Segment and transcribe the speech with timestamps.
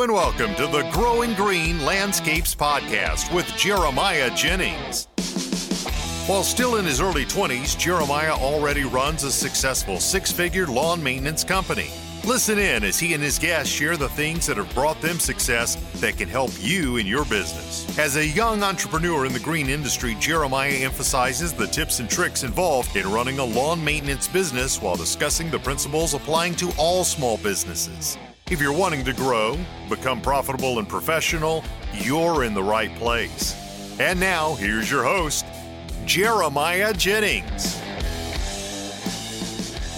[0.00, 5.08] And welcome to the Growing Green Landscapes Podcast with Jeremiah Jennings.
[6.26, 11.44] While still in his early 20s, Jeremiah already runs a successful six figure lawn maintenance
[11.44, 11.90] company.
[12.24, 15.76] Listen in as he and his guests share the things that have brought them success
[15.96, 17.98] that can help you in your business.
[17.98, 22.96] As a young entrepreneur in the green industry, Jeremiah emphasizes the tips and tricks involved
[22.96, 28.16] in running a lawn maintenance business while discussing the principles applying to all small businesses.
[28.50, 29.56] If you're wanting to grow,
[29.88, 31.62] become profitable and professional,
[31.94, 33.54] you're in the right place.
[34.00, 35.46] And now, here's your host,
[36.04, 37.78] Jeremiah Jennings.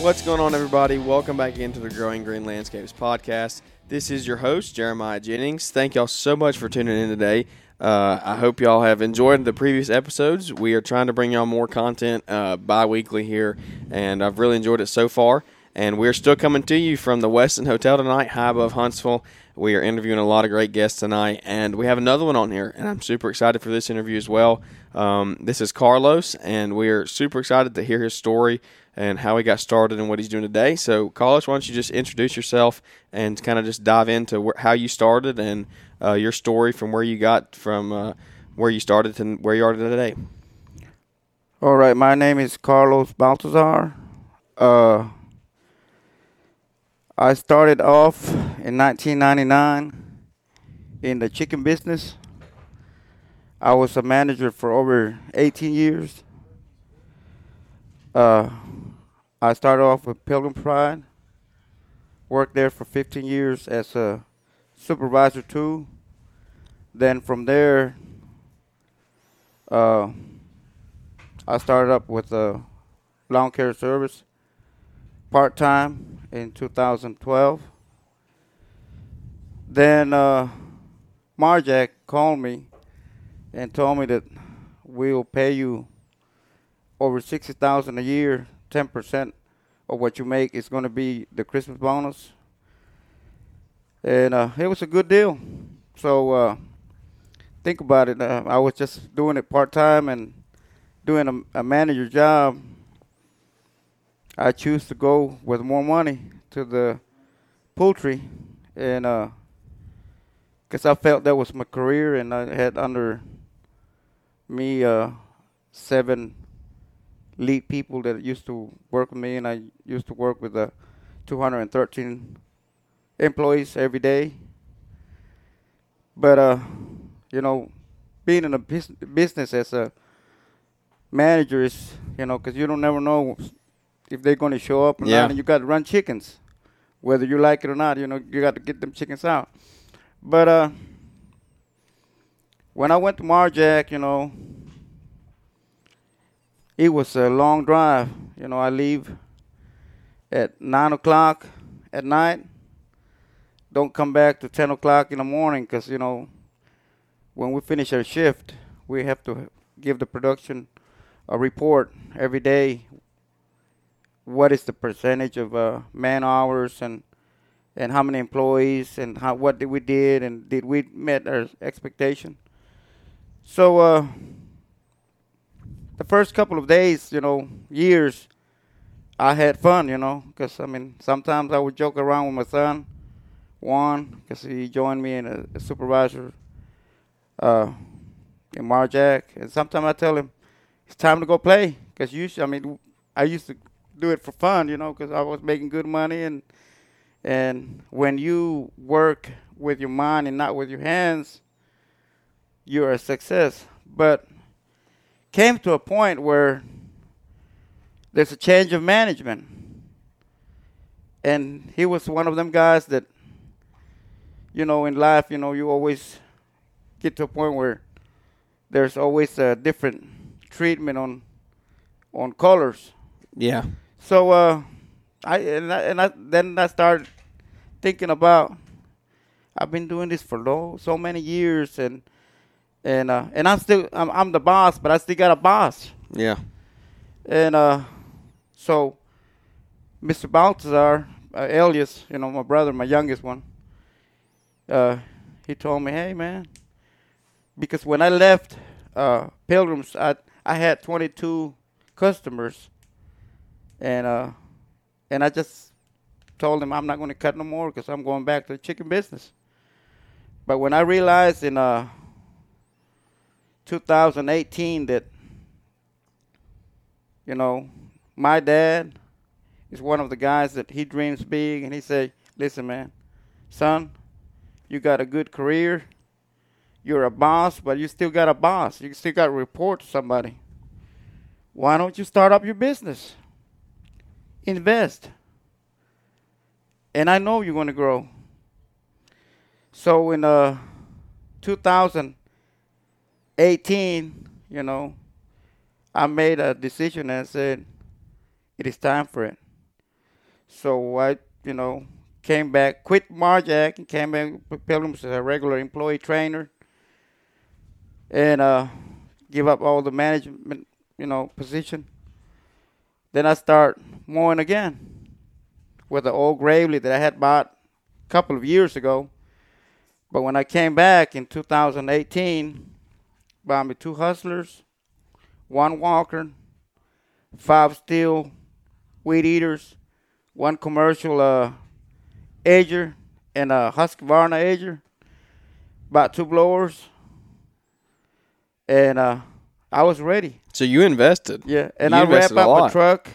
[0.02, 0.98] What's going on, everybody?
[0.98, 3.62] Welcome back into the Growing Green Landscapes podcast.
[3.88, 5.70] This is your host, Jeremiah Jennings.
[5.70, 7.46] Thank y'all so much for tuning in today.
[7.80, 10.52] Uh, I hope y'all have enjoyed the previous episodes.
[10.52, 13.56] We are trying to bring y'all more content uh, bi weekly here,
[13.90, 15.42] and I've really enjoyed it so far.
[15.74, 19.24] And we're still coming to you from the Westin Hotel tonight, high above Huntsville.
[19.56, 22.50] We are interviewing a lot of great guests tonight, and we have another one on
[22.50, 24.60] here, and I'm super excited for this interview as well.
[24.94, 28.60] Um, this is Carlos, and we are super excited to hear his story
[28.94, 30.76] and how he got started and what he's doing today.
[30.76, 34.60] So, Carlos, why don't you just introduce yourself and kind of just dive into wh-
[34.60, 35.66] how you started and
[36.02, 38.12] uh, your story from where you got from uh,
[38.56, 40.14] where you started to where you are today.
[41.62, 43.94] All right, my name is Carlos Baltazar.
[44.58, 45.08] Uh,
[47.16, 49.92] I started off in 1999
[51.02, 52.14] in the chicken business.
[53.60, 56.24] I was a manager for over 18 years.
[58.14, 58.48] Uh,
[59.42, 61.02] I started off with Pilgrim Pride.
[62.30, 64.24] Worked there for 15 years as a
[64.74, 65.86] supervisor too.
[66.94, 67.94] Then from there,
[69.70, 70.08] uh,
[71.46, 72.62] I started up with a
[73.28, 74.24] lawn care service
[75.32, 77.60] part time in 2012.
[79.66, 80.48] Then uh,
[81.38, 82.66] Mar-Jac called me
[83.54, 84.24] and told me that
[84.84, 85.88] we'll pay you
[87.00, 88.46] over sixty thousand a year.
[88.70, 89.34] Ten percent
[89.88, 92.32] of what you make is going to be the Christmas bonus,
[94.04, 95.38] and uh, it was a good deal.
[95.96, 96.56] So uh,
[97.64, 98.20] think about it.
[98.20, 100.34] Uh, I was just doing it part time and
[101.04, 102.60] doing a, a manager job.
[104.36, 106.20] I choose to go with more money
[106.50, 107.00] to the
[107.76, 108.22] poultry,
[108.76, 109.04] and
[110.68, 113.20] because I felt that was my career, and I had under
[114.48, 115.10] me uh,
[115.70, 116.34] seven
[117.38, 120.68] lead people that used to work with me, and I used to work with uh,
[121.26, 122.36] 213
[123.18, 124.34] employees every day.
[126.16, 126.58] But uh,
[127.30, 127.70] you know,
[128.24, 129.92] being in a bus- business as a
[131.10, 133.36] manager is, you know, because you don't never know
[134.12, 135.22] if they're going to show up or Yeah.
[135.22, 136.36] not, and you got to run chickens,
[137.00, 137.96] whether you like it or not.
[137.96, 139.48] You know, you got to get them chickens out.
[140.22, 140.70] But uh,
[142.74, 144.30] when I went to Mar-Jac, you know,
[146.76, 148.10] it was a long drive.
[148.36, 149.10] You know, I leave
[150.30, 151.46] at nine o'clock
[151.92, 152.44] at night.
[153.72, 156.28] Don't come back to ten o'clock in the morning because you know,
[157.34, 158.54] when we finish our shift,
[158.86, 159.50] we have to
[159.80, 160.68] give the production
[161.28, 162.84] a report every day.
[164.24, 167.02] What is the percentage of uh, man hours and
[167.74, 171.48] and how many employees and how what did we did and did we met our
[171.60, 172.36] expectation?
[173.44, 174.06] So uh,
[175.96, 178.28] the first couple of days, you know, years,
[179.18, 182.50] I had fun, you know, because I mean, sometimes I would joke around with my
[182.50, 182.86] son,
[183.60, 186.32] Juan, because he joined me in a, a supervisor
[187.38, 187.72] uh,
[188.56, 190.30] in Mar-Jac, and sometimes I tell him
[190.86, 192.78] it's time to go play, because usually, I mean,
[193.16, 193.56] I used to
[194.02, 196.42] do it for fun, you know, because I was making good money, and
[197.24, 201.40] and when you work with your mind and not with your hands,
[202.64, 203.64] you're a success.
[203.86, 204.26] But
[205.30, 206.62] came to a point where
[208.12, 209.46] there's a change of management.
[211.24, 213.04] And he was one of them guys that,
[214.52, 216.18] you know, in life, you know, you always
[217.00, 217.80] get to a point where
[218.68, 220.04] there's always a different
[220.50, 221.22] treatment on
[222.12, 222.92] on colors.
[223.36, 223.64] Yeah.
[224.04, 224.62] So uh,
[225.24, 227.06] I and I, and I then I started
[227.80, 228.56] thinking about
[229.56, 232.02] I've been doing this for so many years and
[232.82, 235.88] and uh, and I'm still I'm, I'm the boss, but I still got a boss.
[236.10, 236.36] Yeah.
[237.24, 237.82] And uh,
[238.56, 238.96] so
[240.02, 240.28] Mr.
[240.28, 243.44] Baltazar, uh, Elias, you know, my brother, my youngest one,
[244.68, 244.98] uh,
[245.46, 246.48] he told me, hey man,
[247.56, 248.56] because when I left
[248.96, 251.54] uh, Pilgrims, I I had 22
[251.94, 252.68] customers,
[253.82, 254.30] and uh,
[255.10, 255.72] and I just
[256.38, 258.58] told him I'm not going to cut no more because I'm going back to the
[258.58, 259.32] chicken business.
[260.46, 261.88] but when I realized in uh,
[263.66, 265.04] 2018 that,
[267.26, 267.68] you know,
[268.16, 268.98] my dad
[269.70, 272.92] is one of the guys that he dreams big, and he said, "Listen, man,
[273.50, 273.90] son,
[274.68, 275.84] you got a good career.
[276.84, 278.80] You're a boss, but you still got a boss.
[278.80, 280.38] You still got to report to somebody.
[281.52, 283.14] Why don't you start up your business?
[284.44, 285.10] Invest.
[286.94, 288.06] And I know you're going to grow.
[289.72, 290.58] So in uh,
[291.40, 294.94] 2018, you know,
[295.94, 297.64] I made a decision and said,
[298.58, 299.38] it is time for it.
[300.46, 301.86] So I, you know,
[302.22, 306.50] came back, quit Mar-Jac, and came back with Pilgrims as a regular employee trainer,
[308.10, 308.68] and uh,
[309.30, 310.68] give up all the management,
[310.98, 311.86] you know, position.
[313.12, 315.08] Then I start mowing again
[315.88, 317.56] with the old Gravely that I had bought
[318.06, 319.10] a couple of years ago.
[320.10, 322.70] But when I came back in 2018,
[323.44, 324.62] bought me two Hustlers,
[325.48, 326.28] one Walker,
[327.36, 328.30] five Stihl
[329.04, 329.74] weed eaters,
[330.34, 331.52] one commercial uh,
[332.44, 332.94] edger
[333.34, 334.80] and a Husqvarna edger,
[335.90, 336.88] Bought two blowers,
[338.66, 339.18] and uh,
[339.70, 340.40] I was ready.
[340.54, 341.42] So you invested.
[341.44, 342.70] Yeah, and You I wrap invested a up lot.
[342.70, 343.08] a truck,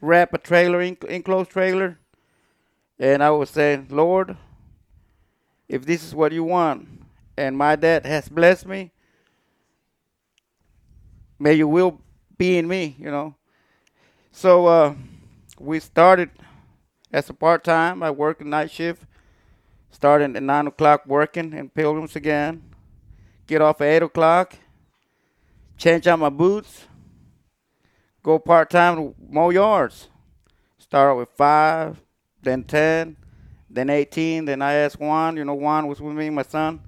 [0.00, 1.98] wrap a trailer, en- enclosed trailer,
[2.98, 4.36] and I was saying, Lord,
[5.68, 6.88] if this is what you want,
[7.36, 8.92] and my dad has blessed me,
[11.38, 12.00] may your will
[12.38, 13.34] be in me, you know.
[14.32, 14.94] So uh,
[15.58, 16.30] we started
[17.12, 18.02] as a part time.
[18.02, 19.04] I worked night shift,
[19.90, 22.62] starting at nine o'clock working in Pilgrims again.
[23.46, 24.56] Get off at eight o'clock,
[25.78, 26.86] change out my boots,
[28.26, 30.08] go part time mow yards.
[30.78, 31.96] Start with five,
[32.42, 33.16] then ten,
[33.70, 34.44] then eighteen.
[34.44, 35.36] Then I asked Juan.
[35.36, 36.80] You know, Juan was with me, my son,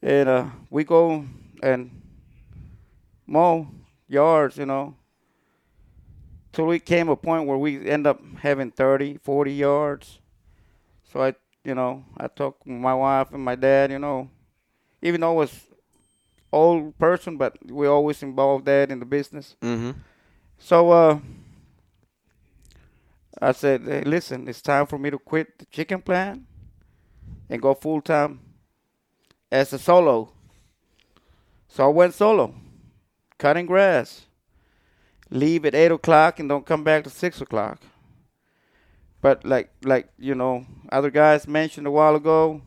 [0.00, 1.24] and uh, we go
[1.62, 1.90] and
[3.26, 3.66] mow
[4.08, 4.56] yards.
[4.56, 4.94] You know,
[6.52, 10.20] till we came a point where we end up having 30, 40 yards.
[11.12, 11.34] So I,
[11.64, 13.90] you know, I with my wife and my dad.
[13.90, 14.30] You know,
[15.02, 15.60] even though I was
[16.52, 19.56] old person, but we always involved dad in the business.
[19.60, 19.90] Mm-hmm.
[20.58, 21.18] So uh,
[23.40, 26.42] I said, hey, listen, it's time for me to quit the chicken plant
[27.48, 28.40] and go full time
[29.52, 30.32] as a solo.
[31.68, 32.54] So I went solo,
[33.38, 34.26] cutting grass.
[35.28, 37.80] Leave at eight o'clock and don't come back to six o'clock.
[39.20, 42.62] But like like you know, other guys mentioned a while ago,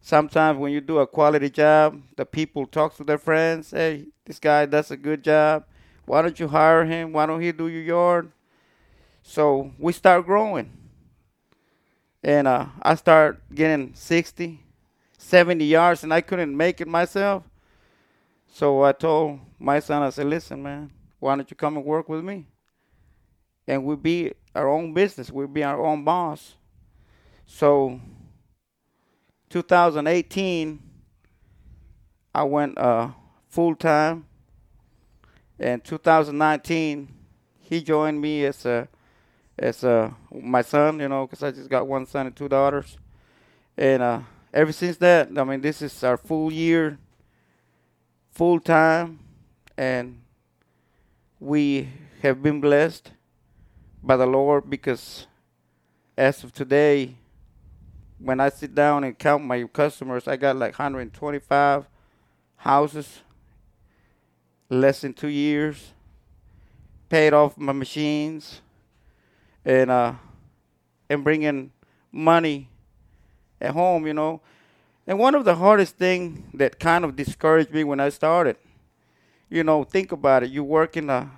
[0.00, 4.40] sometimes when you do a quality job, the people talk to their friends, hey, this
[4.40, 5.64] guy does a good job.
[6.06, 7.12] Why don't you hire him?
[7.12, 8.30] Why don't he do your yard?
[9.22, 10.70] So we start growing.
[12.22, 14.60] And uh, I start getting 60,
[15.18, 17.42] 70 yards, and I couldn't make it myself.
[18.52, 22.08] So I told my son, I said, listen, man, why don't you come and work
[22.08, 22.46] with me?
[23.66, 25.30] And we'll be our own business.
[25.30, 26.54] We'll be our own boss.
[27.46, 28.00] So
[29.50, 30.80] 2018,
[32.34, 33.10] I went uh,
[33.48, 33.74] full
[35.58, 37.08] And 2019,
[37.60, 38.88] he joined me as a
[39.58, 42.98] as a my son, you know, because I just got one son and two daughters.
[43.76, 44.20] And uh,
[44.52, 46.98] ever since that, I mean, this is our full year,
[48.32, 49.20] full time,
[49.76, 50.20] and
[51.40, 51.88] we
[52.22, 53.12] have been blessed
[54.02, 55.26] by the Lord because
[56.16, 57.16] as of today,
[58.18, 61.86] when I sit down and count my customers, I got like 125
[62.56, 63.20] houses,
[64.68, 65.92] less than two years,
[67.08, 68.60] paid off my machines,
[69.64, 70.14] and uh,
[71.08, 71.70] and bringing
[72.10, 72.68] money
[73.60, 74.40] at home, you know.
[75.06, 78.56] And one of the hardest thing that kind of discouraged me when I started,
[79.50, 80.50] you know, think about it.
[80.50, 81.30] You work in a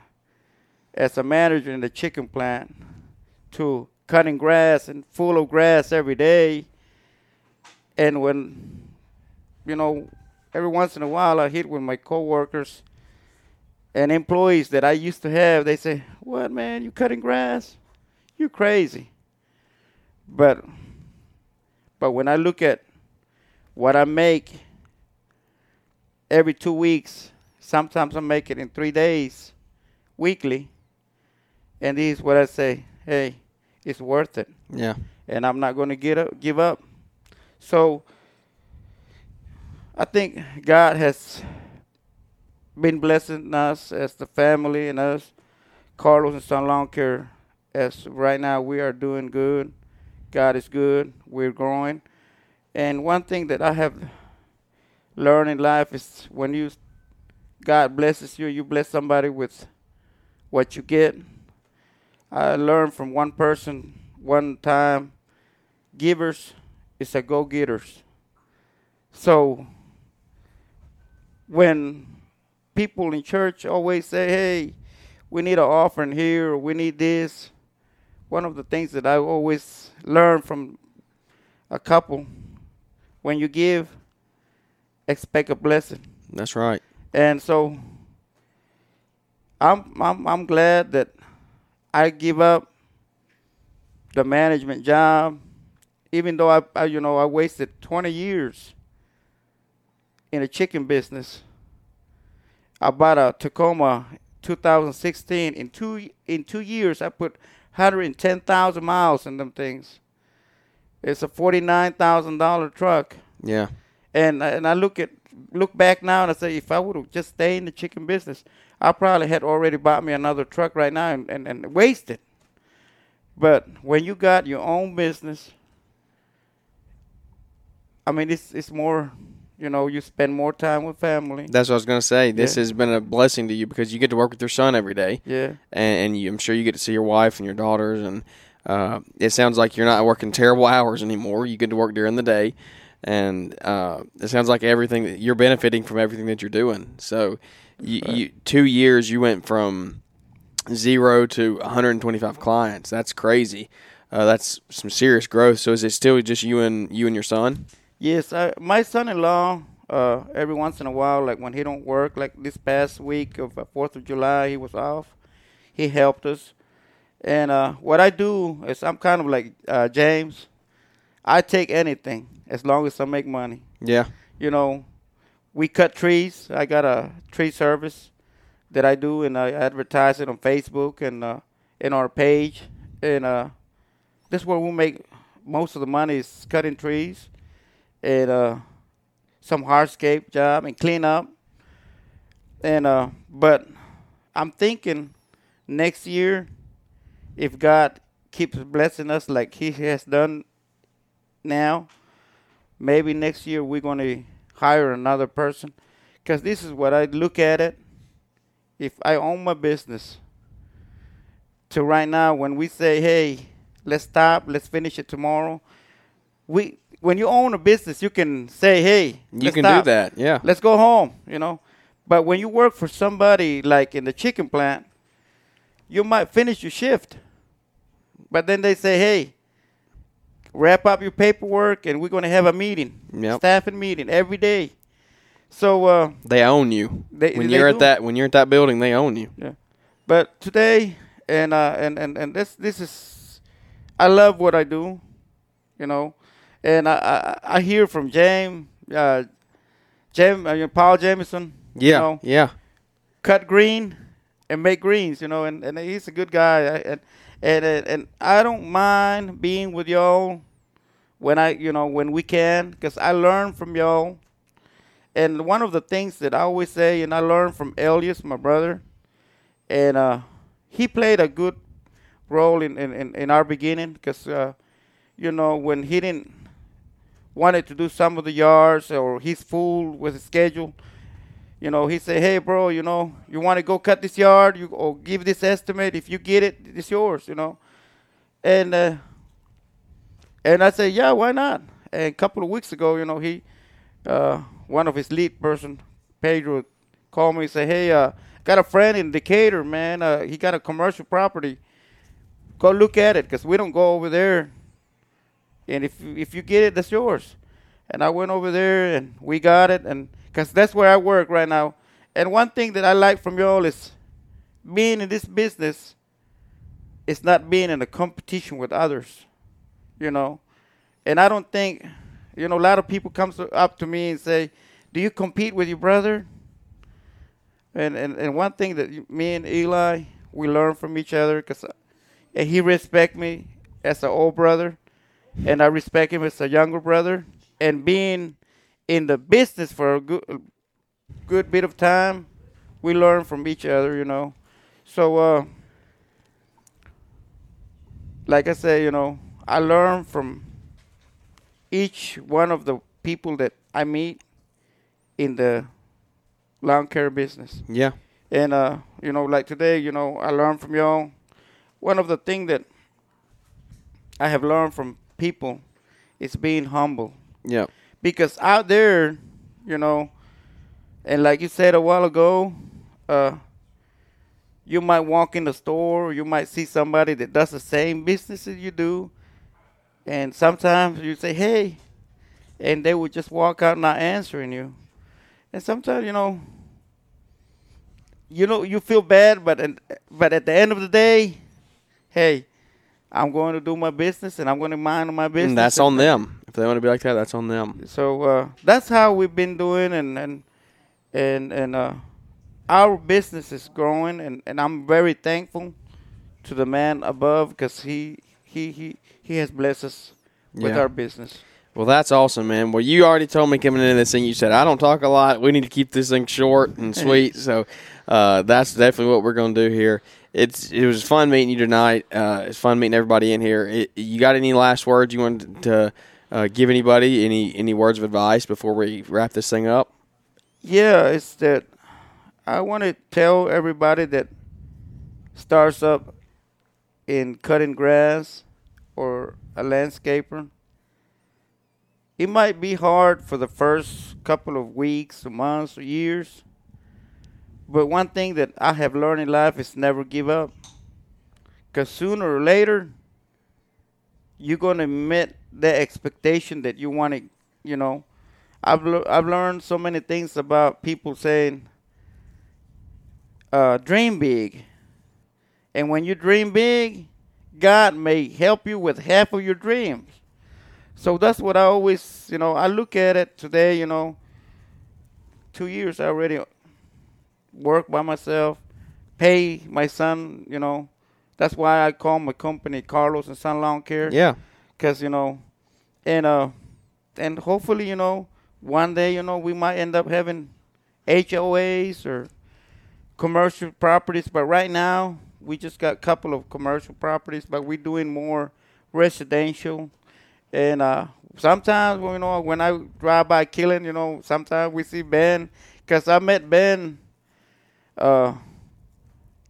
[0.95, 2.75] as a manager in the chicken plant
[3.52, 6.64] to cutting grass and full of grass every day.
[7.99, 8.88] And when,
[9.64, 10.09] you know,
[10.54, 12.83] every once in a while I hit with my coworkers
[13.97, 17.79] and employees that I used to have, they say, What, man, you cutting grass?
[18.37, 19.09] You crazy.
[20.29, 20.62] But,
[21.99, 22.83] but when I look at
[23.73, 24.53] what I make
[26.31, 29.53] every two weeks, sometimes I make it in three days,
[30.19, 30.69] weekly,
[31.81, 33.37] and this is what I say, hey,
[33.83, 34.50] it's worth it.
[34.69, 34.97] Yeah.
[35.26, 36.83] And I'm not going to get up, give up.
[37.61, 38.03] So
[39.97, 41.43] I think God has
[42.78, 45.33] been blessing us as the family and us,
[45.97, 47.30] Carlos and Son Lawn Care.
[47.75, 49.73] As right now we are doing good.
[50.30, 51.12] God is good.
[51.26, 52.02] We're growing.
[52.75, 53.95] And one thing that I have
[55.14, 56.71] learned in life is when you
[57.64, 59.66] God blesses you, you bless somebody with
[60.50, 61.16] what you get.
[62.30, 65.12] I learned from one person one time
[65.97, 66.52] givers
[66.99, 68.02] is a go getters.
[69.12, 69.66] So
[71.47, 72.15] when
[72.76, 74.75] people in church always say, Hey,
[75.30, 77.50] we need an offering here we need this,
[78.28, 80.78] one of the things that I always learn from
[81.71, 82.26] a couple
[83.23, 83.88] when you give,
[85.09, 86.00] expect a blessing.
[86.33, 86.80] That's right.
[87.12, 87.76] And so
[89.61, 91.09] I'm I'm I'm glad that
[91.92, 92.73] I give up
[94.14, 95.38] the management job,
[96.12, 98.75] even though I, I you know I wasted 20 years
[100.30, 101.42] in a chicken business.
[102.80, 104.06] I bought a Tacoma
[104.42, 107.00] 2016 in two in two years.
[107.02, 107.37] I put
[107.75, 110.00] 110,000 miles in them things.
[111.02, 113.16] It's a $49,000 truck.
[113.42, 113.68] Yeah.
[114.14, 115.11] And uh, and I look at
[115.52, 118.06] look back now and I say if I would have just stayed in the chicken
[118.06, 118.45] business,
[118.80, 122.18] I probably had already bought me another truck right now and, and, and wasted.
[123.37, 125.50] But when you got your own business,
[128.06, 129.12] I mean it's it's more
[129.58, 131.46] you know, you spend more time with family.
[131.50, 132.32] That's what I was going to say.
[132.32, 132.60] This Yeah.
[132.62, 134.94] has been a blessing to you because you get to work with your son every
[134.94, 135.20] day.
[135.25, 135.54] Yeah.
[135.72, 138.22] and, and you, I'm sure you get to see your wife and your daughters, and
[138.66, 141.46] uh, it sounds like you're not working terrible hours anymore.
[141.46, 142.54] You get to work during the day,
[143.04, 146.94] and uh, it sounds like everything that you're benefiting from everything that you're doing.
[146.98, 147.38] So,
[147.80, 150.02] you, you two years you went from
[150.72, 152.90] zero to 125 clients.
[152.90, 153.68] That's crazy.
[154.10, 155.58] Uh, that's some serious growth.
[155.60, 157.66] So, is it still just you and you and your son?
[157.99, 159.62] Yes, I, my son-in-law.
[159.88, 163.38] Uh, every once in a while, like when he don't work, like this past week
[163.38, 165.07] of uh, Fourth of July, he was off.
[165.73, 166.55] He helped us,
[167.21, 170.49] and uh, what I do is I'm kind of like uh, James.
[171.25, 173.62] I take anything as long as I make money.
[173.81, 174.07] Yeah,
[174.41, 174.85] You know,
[175.55, 176.49] we cut trees.
[176.50, 178.11] I got a tree service
[178.73, 181.41] that I do, and I advertise it on Facebook and uh,
[181.81, 182.65] in our page.
[183.00, 183.50] And uh,
[184.31, 184.99] this is where we make
[185.45, 187.29] most of the money is cutting trees
[188.03, 188.57] and uh,
[189.41, 191.29] some hardscape job and clean up.
[192.62, 193.67] And uh, but
[194.35, 195.15] I'm thinking
[195.67, 196.49] next year,
[197.37, 198.00] if God
[198.31, 200.45] keeps blessing us like He has done
[201.45, 201.88] now,
[202.79, 204.23] maybe next year we're going to
[204.55, 205.73] hire another person
[206.23, 207.79] because this is what I look at it.
[208.79, 210.19] If I own my business,
[211.71, 213.47] to right now, when we say, "Hey,
[213.85, 215.61] let's stop, let's finish it tomorrow,"
[216.47, 219.85] we when you own a business, you can say, "Hey, you can stop.
[219.85, 220.12] do that.
[220.17, 221.61] Yeah, Let's go home," you know.
[222.07, 224.87] But when you work for somebody like in the chicken plant,
[225.88, 227.17] you might finish your shift,
[228.31, 229.35] but then they say, "Hey,
[230.53, 233.41] wrap up your paperwork, and we're going to have a meeting, Yep.
[233.41, 234.71] staffing meeting every day."
[235.50, 237.05] So, uh, they own you.
[237.12, 237.76] They- when they you're do.
[237.76, 239.31] at that when you're at that building, they own you.
[239.37, 239.53] yeah.
[240.07, 240.97] But today,
[241.29, 243.41] and uh, and and and this this is,
[243.99, 245.00] I love what I do,
[245.79, 246.15] you know,
[246.66, 246.94] and I
[247.44, 249.23] I, I hear from James, uh,
[250.12, 252.49] Jam, uh, Paul Jameson, Yeah, you know, yeah.
[253.23, 253.94] cut green
[254.49, 257.00] and make greens, you know, and, and he's a good guy, and
[257.42, 260.40] and and, and I don't mind being with y'all
[261.18, 264.18] when I, you know, when we can, because I learn from y'all.
[265.14, 268.37] And one of the things that I always say, and I learned from Elias, my
[268.37, 268.82] brother,
[269.70, 270.20] and uh,
[270.68, 271.56] he played a good
[272.28, 274.52] role in in, in, in our beginning, because uh,
[275.16, 276.32] you know when he didn't
[277.37, 280.75] wanted to do some of the yards or he's full with his schedule
[281.61, 284.59] you know, he said, "Hey, bro, you know, you want to go cut this yard?
[284.59, 285.95] You or give this estimate.
[285.97, 287.59] If you get it, it's yours." You know,
[288.45, 288.97] and uh,
[290.45, 291.62] and I said, "Yeah, why not?"
[291.93, 293.43] And a couple of weeks ago, you know, he,
[294.05, 295.81] uh, one of his lead person,
[296.21, 296.64] Pedro,
[297.11, 298.12] called me and said, "Hey, uh,
[298.45, 300.02] got a friend in Decatur, man.
[300.02, 301.57] Uh, he got a commercial property.
[302.59, 304.50] Go look at it, cause we don't go over there.
[305.68, 307.37] And if if you get it, that's yours."
[307.90, 311.30] And I went over there and we got it, and because that's where I work
[311.30, 311.75] right now.
[312.14, 313.92] And one thing that I like from y'all is
[314.75, 315.94] being in this business.
[317.06, 319.25] It's not being in a competition with others,
[320.00, 320.40] you know.
[321.04, 321.87] And I don't think,
[322.37, 324.50] you know, a lot of people comes up to me and say,
[324.92, 326.26] "Do you compete with your brother?"
[327.75, 331.64] And and, and one thing that me and Eli we learn from each other because
[331.64, 331.73] uh,
[332.35, 333.46] he respect me
[333.82, 334.76] as an old brother,
[335.45, 337.25] and I respect him as a younger brother.
[337.61, 338.37] And being
[338.88, 340.38] in the business for a good, a
[341.26, 342.26] good bit of time,
[342.83, 344.35] we learn from each other, you know.
[344.85, 345.45] So, uh,
[348.26, 350.45] like I say, you know, I learn from
[351.71, 354.23] each one of the people that I meet,
[355.19, 355.64] in the
[356.62, 357.62] lawn care business.
[357.69, 357.93] Yeah.
[358.31, 361.11] And uh, you know, like today, you know, I learned from y'all.
[361.81, 362.64] One of the things that
[364.19, 365.61] I have learned from people
[366.18, 367.12] is being humble.
[367.44, 367.66] Yeah.
[368.02, 369.16] Because out there,
[369.66, 370.11] you know,
[371.04, 372.54] and like you said a while ago,
[373.08, 373.32] uh,
[374.64, 378.49] you might walk in the store, you might see somebody that does the same business
[378.49, 379.11] as you do,
[380.04, 381.78] and sometimes you say, "Hey,"
[382.58, 384.75] and they would just walk out not answering you.
[385.52, 386.40] And sometimes, you know,
[388.28, 389.80] you know, you feel bad, but and,
[390.11, 391.38] but at the end of the day,
[392.11, 392.46] hey,
[393.10, 395.50] I'm going to do my business and I'm going to mind my business.
[395.50, 396.40] And that's on them.
[396.48, 397.82] If they want to be like that, that's on them.
[397.86, 400.42] So uh, that's how we've been doing, and and
[401.12, 401.92] and and uh,
[402.68, 405.75] our business is growing, and, and I'm very thankful
[406.44, 410.12] to the man above because he he he he has blessed us
[410.54, 410.80] with Yeah.
[410.80, 411.38] our business.
[411.75, 412.72] Well, that's awesome, man.
[412.72, 415.08] Well, you already told me coming into this thing, you said, I don't talk a
[415.08, 415.42] lot.
[415.42, 417.36] We need to keep this thing short and sweet.
[417.36, 417.66] so
[418.08, 420.00] uh, that's definitely what we're going to do here.
[420.37, 422.05] It's It was fun meeting you tonight.
[422.12, 423.66] Uh, it's fun meeting everybody in here.
[423.66, 425.95] It, you got any last words you want to
[426.31, 427.25] uh, give anybody?
[427.25, 429.95] Any, any words of advice before we wrap this thing up?
[430.61, 431.64] Yeah, it's that
[432.47, 434.28] I want to tell everybody that
[435.33, 436.14] starts up
[437.07, 438.45] in cutting grass
[438.95, 440.50] or a landscaper.
[442.19, 446.45] It might be hard for the first couple of weeks or months or years.
[447.68, 450.52] But one thing that I have learned in life is never give up.
[451.73, 452.90] Because sooner or later,
[454.38, 457.23] you're going to meet the expectation that you want to,
[457.64, 458.04] you know.
[458.62, 461.68] I've, le- I've learned so many things about people saying,
[463.52, 464.64] uh, dream big.
[465.75, 467.08] And when you dream big,
[467.58, 470.11] God may help you with half of your dreams.
[470.94, 474.17] So that's what I always, you know, I look at it today, you know,
[475.52, 476.41] two years already
[477.56, 478.58] work by myself,
[479.19, 480.88] pay my son, you know.
[481.36, 484.34] That's why I call my company Carlos and Son Lawn Care Yeah.
[484.76, 485.38] because you know,
[486.04, 486.49] and uh,
[487.16, 488.26] and hopefully you know,
[488.60, 490.49] one day you know we might end up having
[491.06, 492.26] HOAs or
[493.16, 494.28] commercial properties.
[494.28, 498.50] But right now we just got a couple of commercial properties, but we're doing more
[498.92, 499.90] residential.
[500.52, 505.02] And uh, sometimes you know when I drive by Killen, you know, sometimes we see
[505.02, 505.50] Ben
[505.84, 506.99] because I met Ben.
[507.97, 508.35] Uh,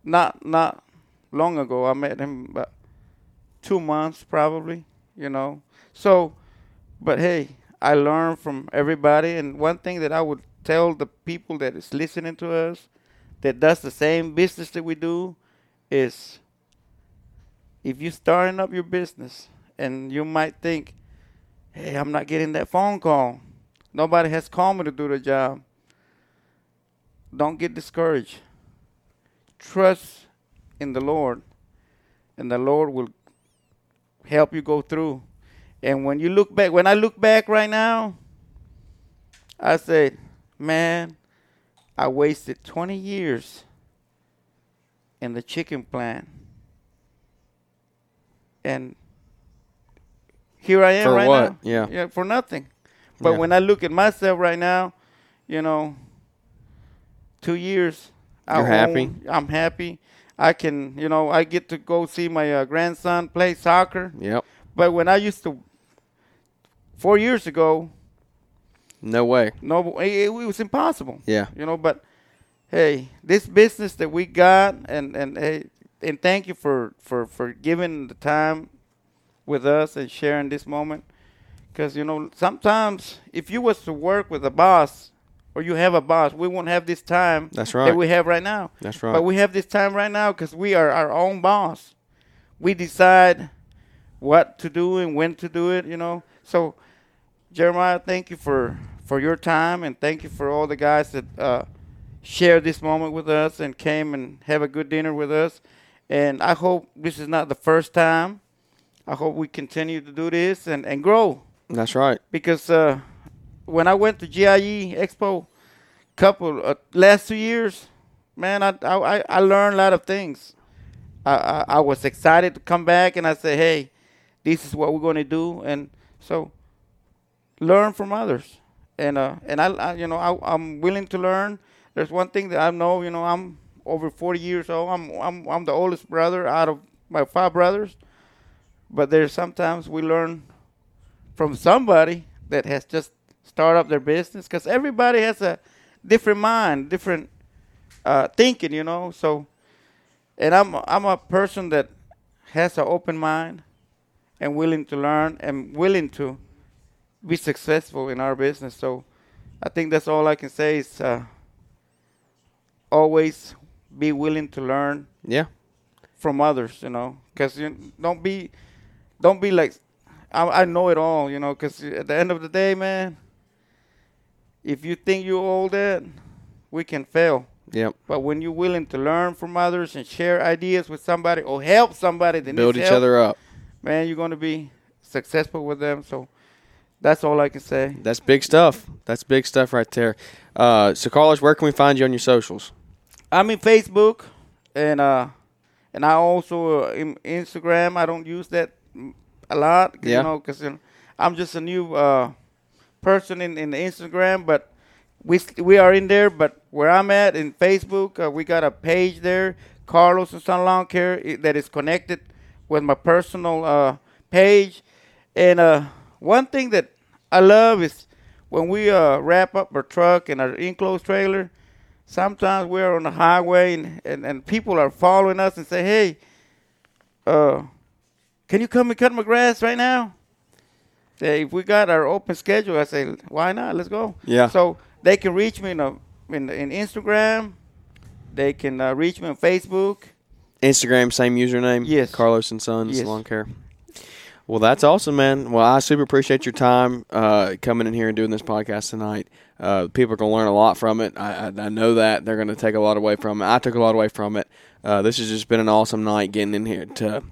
[0.04, 0.84] not not
[1.32, 1.86] long ago.
[1.86, 2.70] I met him about
[3.62, 4.84] two months probably,
[5.16, 5.62] you know.
[5.92, 6.34] So,
[7.00, 7.48] but hey,
[7.80, 11.92] I learned from everybody, and one thing that I would tell the people that is
[11.92, 12.88] listening to us,
[13.40, 15.36] that does the same business that we do,
[15.90, 16.38] is
[17.84, 20.94] if you're starting up your business and you might think,
[21.72, 23.40] hey, I'm not getting that phone call.
[23.92, 25.62] Nobody has called me to do the job.
[27.34, 28.38] Don't get discouraged.
[29.58, 30.26] Trust
[30.80, 31.42] in the Lord,
[32.36, 33.08] and the Lord will
[34.24, 35.22] help you go through.
[35.82, 38.16] And when you look back, when I look back right now,
[39.58, 40.18] I said,
[40.58, 41.16] man,
[41.96, 43.64] I wasted 20 years
[45.20, 46.28] in the chicken plant.
[48.64, 48.96] And
[50.58, 51.50] here I am For right what?
[51.50, 51.58] now.
[51.62, 51.86] Yeah.
[51.88, 52.66] Yeah, for nothing.
[53.20, 53.38] But Yeah.
[53.38, 54.92] when I look at myself right now,
[55.46, 55.94] you know,
[57.46, 58.10] two years.
[58.48, 59.02] You're happy?
[59.06, 59.98] own- I'm happy.
[60.38, 64.12] I can, you know, I get to go see my uh, grandson play soccer.
[64.20, 64.44] Yep.
[64.74, 65.58] But when I used to,
[66.96, 67.90] four years ago,
[69.02, 69.50] No way.
[69.62, 71.20] no, it, it was impossible.
[71.26, 71.46] Yeah.
[71.56, 72.04] You know, but
[72.70, 75.64] hey, this business that we got, and and hey,
[76.02, 78.68] and thank you for for for giving the time
[79.46, 81.04] with us and sharing this moment.
[81.72, 85.12] Because you know, sometimes if you was to work with a boss
[85.56, 87.86] or you have a boss, we won't have this time That's right.
[87.86, 88.70] that we have right now.
[88.82, 89.14] That's right.
[89.14, 91.94] But we have this time right now because we are our own boss.
[92.60, 93.48] We decide
[94.18, 95.86] what to do and when to do it.
[95.86, 96.74] You know, so
[97.52, 101.24] Jeremiah, thank you for for your time and thank you for all the guys that
[101.38, 101.64] uh,
[102.20, 105.62] shared this moment with us and came and have a good dinner with us.
[106.10, 108.40] And I hope this is not the first time.
[109.06, 112.18] I hope we continue to do this and, and grow That's right.
[112.30, 113.00] because uh,
[113.66, 115.46] when I went to GIE Expo,
[116.14, 117.88] couple uh, last two years,
[118.34, 120.54] man, I, I I learned a lot of things.
[121.26, 123.90] I, I I was excited to come back and I said, hey,
[124.44, 126.52] this is what we're going to do, and so
[127.60, 128.58] learn from others,
[128.96, 131.58] and uh and I, I you know I, I'm willing to learn.
[131.94, 134.90] There's one thing that I know, you know, I'm over 40 years old.
[134.90, 137.96] I'm I'm I'm the oldest brother out of my five brothers,
[138.90, 140.44] but there's sometimes we learn
[141.34, 143.12] from somebody that has just
[143.56, 145.58] start up their business because everybody has a
[146.06, 147.30] different mind, different
[148.04, 149.10] uh, thinking, you know.
[149.10, 149.46] So,
[150.36, 151.88] and I'm I'm a person that
[152.52, 153.62] has an open mind
[154.38, 156.36] and willing to learn and willing to
[157.26, 158.74] be successful in our business.
[158.74, 159.04] So,
[159.62, 161.24] I think that's all I can say is uh,
[162.92, 163.54] always
[163.98, 165.46] be willing to learn Yeah.
[166.18, 168.50] from others, you know, because you don't be,
[169.18, 169.72] don't be like,
[170.30, 173.16] I, I know it all, you know, because at the end of the day, man,
[174.66, 176.02] if you think you owe that,
[176.70, 177.46] we can fail.
[177.72, 177.94] Yep.
[178.06, 181.94] But when you're willing to learn from others and share ideas with somebody or help
[181.94, 183.38] somebody that Build each help, other up.
[183.82, 184.70] man, you're going to be
[185.02, 186.02] successful with them.
[186.02, 186.28] So
[187.00, 187.96] that's all I can say.
[188.02, 188.86] That's big stuff.
[189.04, 190.16] That's big stuff right there.
[190.54, 192.72] Uh, so, Carlos, where can we find you on your socials?
[193.30, 194.24] I'm in Facebook,
[194.74, 195.28] and uh,
[195.92, 197.96] and I also uh, in Instagram.
[197.96, 198.70] I don't use that
[199.50, 200.18] a lot, Yeah.
[200.18, 200.62] you know, because
[201.18, 202.30] I'm just a new uh,
[203.06, 204.44] person in in Instagram.
[204.44, 204.72] But
[205.22, 206.28] we we are in there.
[206.28, 210.64] But where I'm at in Facebook, uh, we got a page there, Carlos and Son
[210.64, 212.20] Lawn Care, that is connected
[212.68, 213.96] with my personal uh,
[214.30, 214.82] page.
[215.36, 215.84] And uh,
[216.18, 216.90] one thing that
[217.30, 218.06] I love is
[218.48, 221.50] when we uh, wrap up our truck and our enclosed trailer
[222.06, 226.18] sometimes we're on the highway and, and, and people are following us and say, hey,
[227.26, 227.62] uh,
[228.48, 230.14] can you come and cut my grass right now?
[231.20, 233.74] If we got our open schedule, I say, why not?
[233.74, 234.14] Let's go.
[234.24, 234.48] Yeah.
[234.48, 235.94] So they can reach me in, a,
[236.28, 237.54] in, in Instagram.
[238.34, 240.04] They can uh, reach me on Facebook.
[240.62, 241.84] Instagram, same username.
[241.86, 242.10] Yes.
[242.12, 243.06] Carlos and Sons Yes.
[243.06, 243.46] Lawn Care.
[244.46, 245.50] Well, that's awesome, man.
[245.50, 249.26] Well, I super appreciate your time uh, coming in here and doing this podcast tonight.
[249.58, 251.14] Uh, people are going to learn a lot from it.
[251.16, 253.46] I, I, I know that they're going to take a lot away from it.
[253.46, 254.48] I took a lot away from it.
[254.84, 257.24] Uh, this has just been an awesome night getting in here to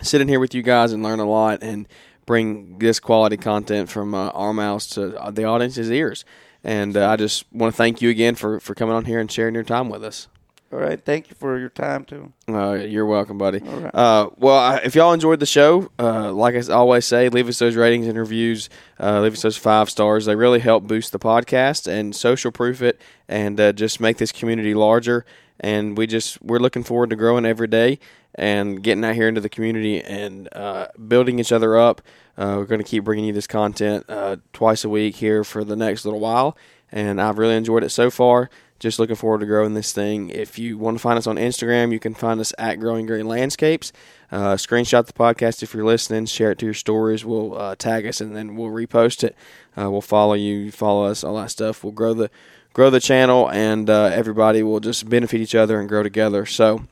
[0.00, 1.88] sit in here with you guys and learn a lot and
[2.26, 6.24] bring this quality content from uh, our mouths to uh, the audience's ears.
[6.62, 9.30] And uh, I just want to thank you again for, for coming on here and
[9.30, 10.28] sharing your time with us.
[10.72, 11.00] All right.
[11.00, 12.32] Thank you for your time, too.
[12.48, 13.60] Uh, you're welcome, buddy.
[13.60, 13.94] Right.
[13.94, 17.60] Uh, well, I, if y'all enjoyed the show, uh, like I always say, leave us
[17.60, 18.68] those ratings and reviews.
[18.98, 20.24] Uh, leave us those five stars.
[20.24, 24.32] They really help boost the podcast and social proof it, and uh, just make this
[24.32, 25.24] community larger.
[25.60, 27.98] And we just we're looking forward to growing every day
[28.34, 32.02] and getting out here into the community and uh, building each other up.
[32.36, 35.62] Uh, we're going to keep bringing you this content uh, twice a week here for
[35.62, 36.56] the next little while,
[36.90, 38.50] and I've really enjoyed it so far
[38.84, 40.28] just looking forward to growing this thing.
[40.28, 43.26] If you want to find us on Instagram, you can find us at Growing Green
[43.26, 43.92] Landscapes.
[44.30, 46.26] Uh, screenshot the podcast if you're listening.
[46.26, 47.24] Share it to your stories.
[47.24, 49.36] We'll uh, tag us and then we'll repost it.
[49.76, 51.82] Uh, we'll follow you, follow us, all that stuff.
[51.82, 52.30] We'll grow the
[52.74, 56.44] grow the channel, and uh, everybody will just benefit each other and grow together.
[56.44, 56.82] So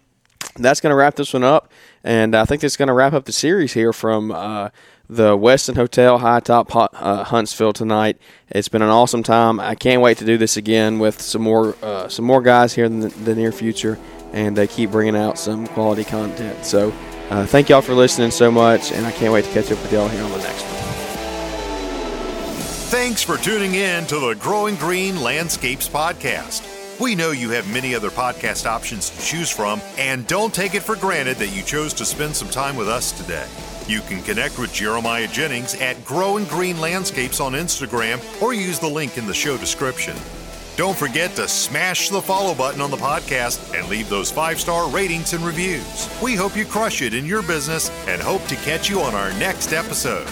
[0.56, 1.70] that's going to wrap this one up,
[2.02, 4.70] and I think it's going to wrap up the series here from uh,
[5.10, 8.16] the Westin Hotel High Top uh, Huntsville tonight.
[8.48, 9.60] It's been an awesome time.
[9.60, 12.86] I can't wait to do this again with some more uh, some more guys here
[12.86, 13.98] in the, the near future,
[14.32, 16.64] and they keep bringing out some quality content.
[16.64, 16.94] So.
[17.30, 19.90] Uh, thank y'all for listening so much, and I can't wait to catch up with
[19.90, 20.81] y'all here on the next one.
[22.92, 27.00] Thanks for tuning in to the Growing Green Landscapes podcast.
[27.00, 30.82] We know you have many other podcast options to choose from, and don't take it
[30.82, 33.46] for granted that you chose to spend some time with us today.
[33.86, 38.90] You can connect with Jeremiah Jennings at Growing Green Landscapes on Instagram or use the
[38.90, 40.14] link in the show description.
[40.76, 44.86] Don't forget to smash the follow button on the podcast and leave those five star
[44.90, 46.10] ratings and reviews.
[46.22, 49.32] We hope you crush it in your business and hope to catch you on our
[49.38, 50.28] next episode.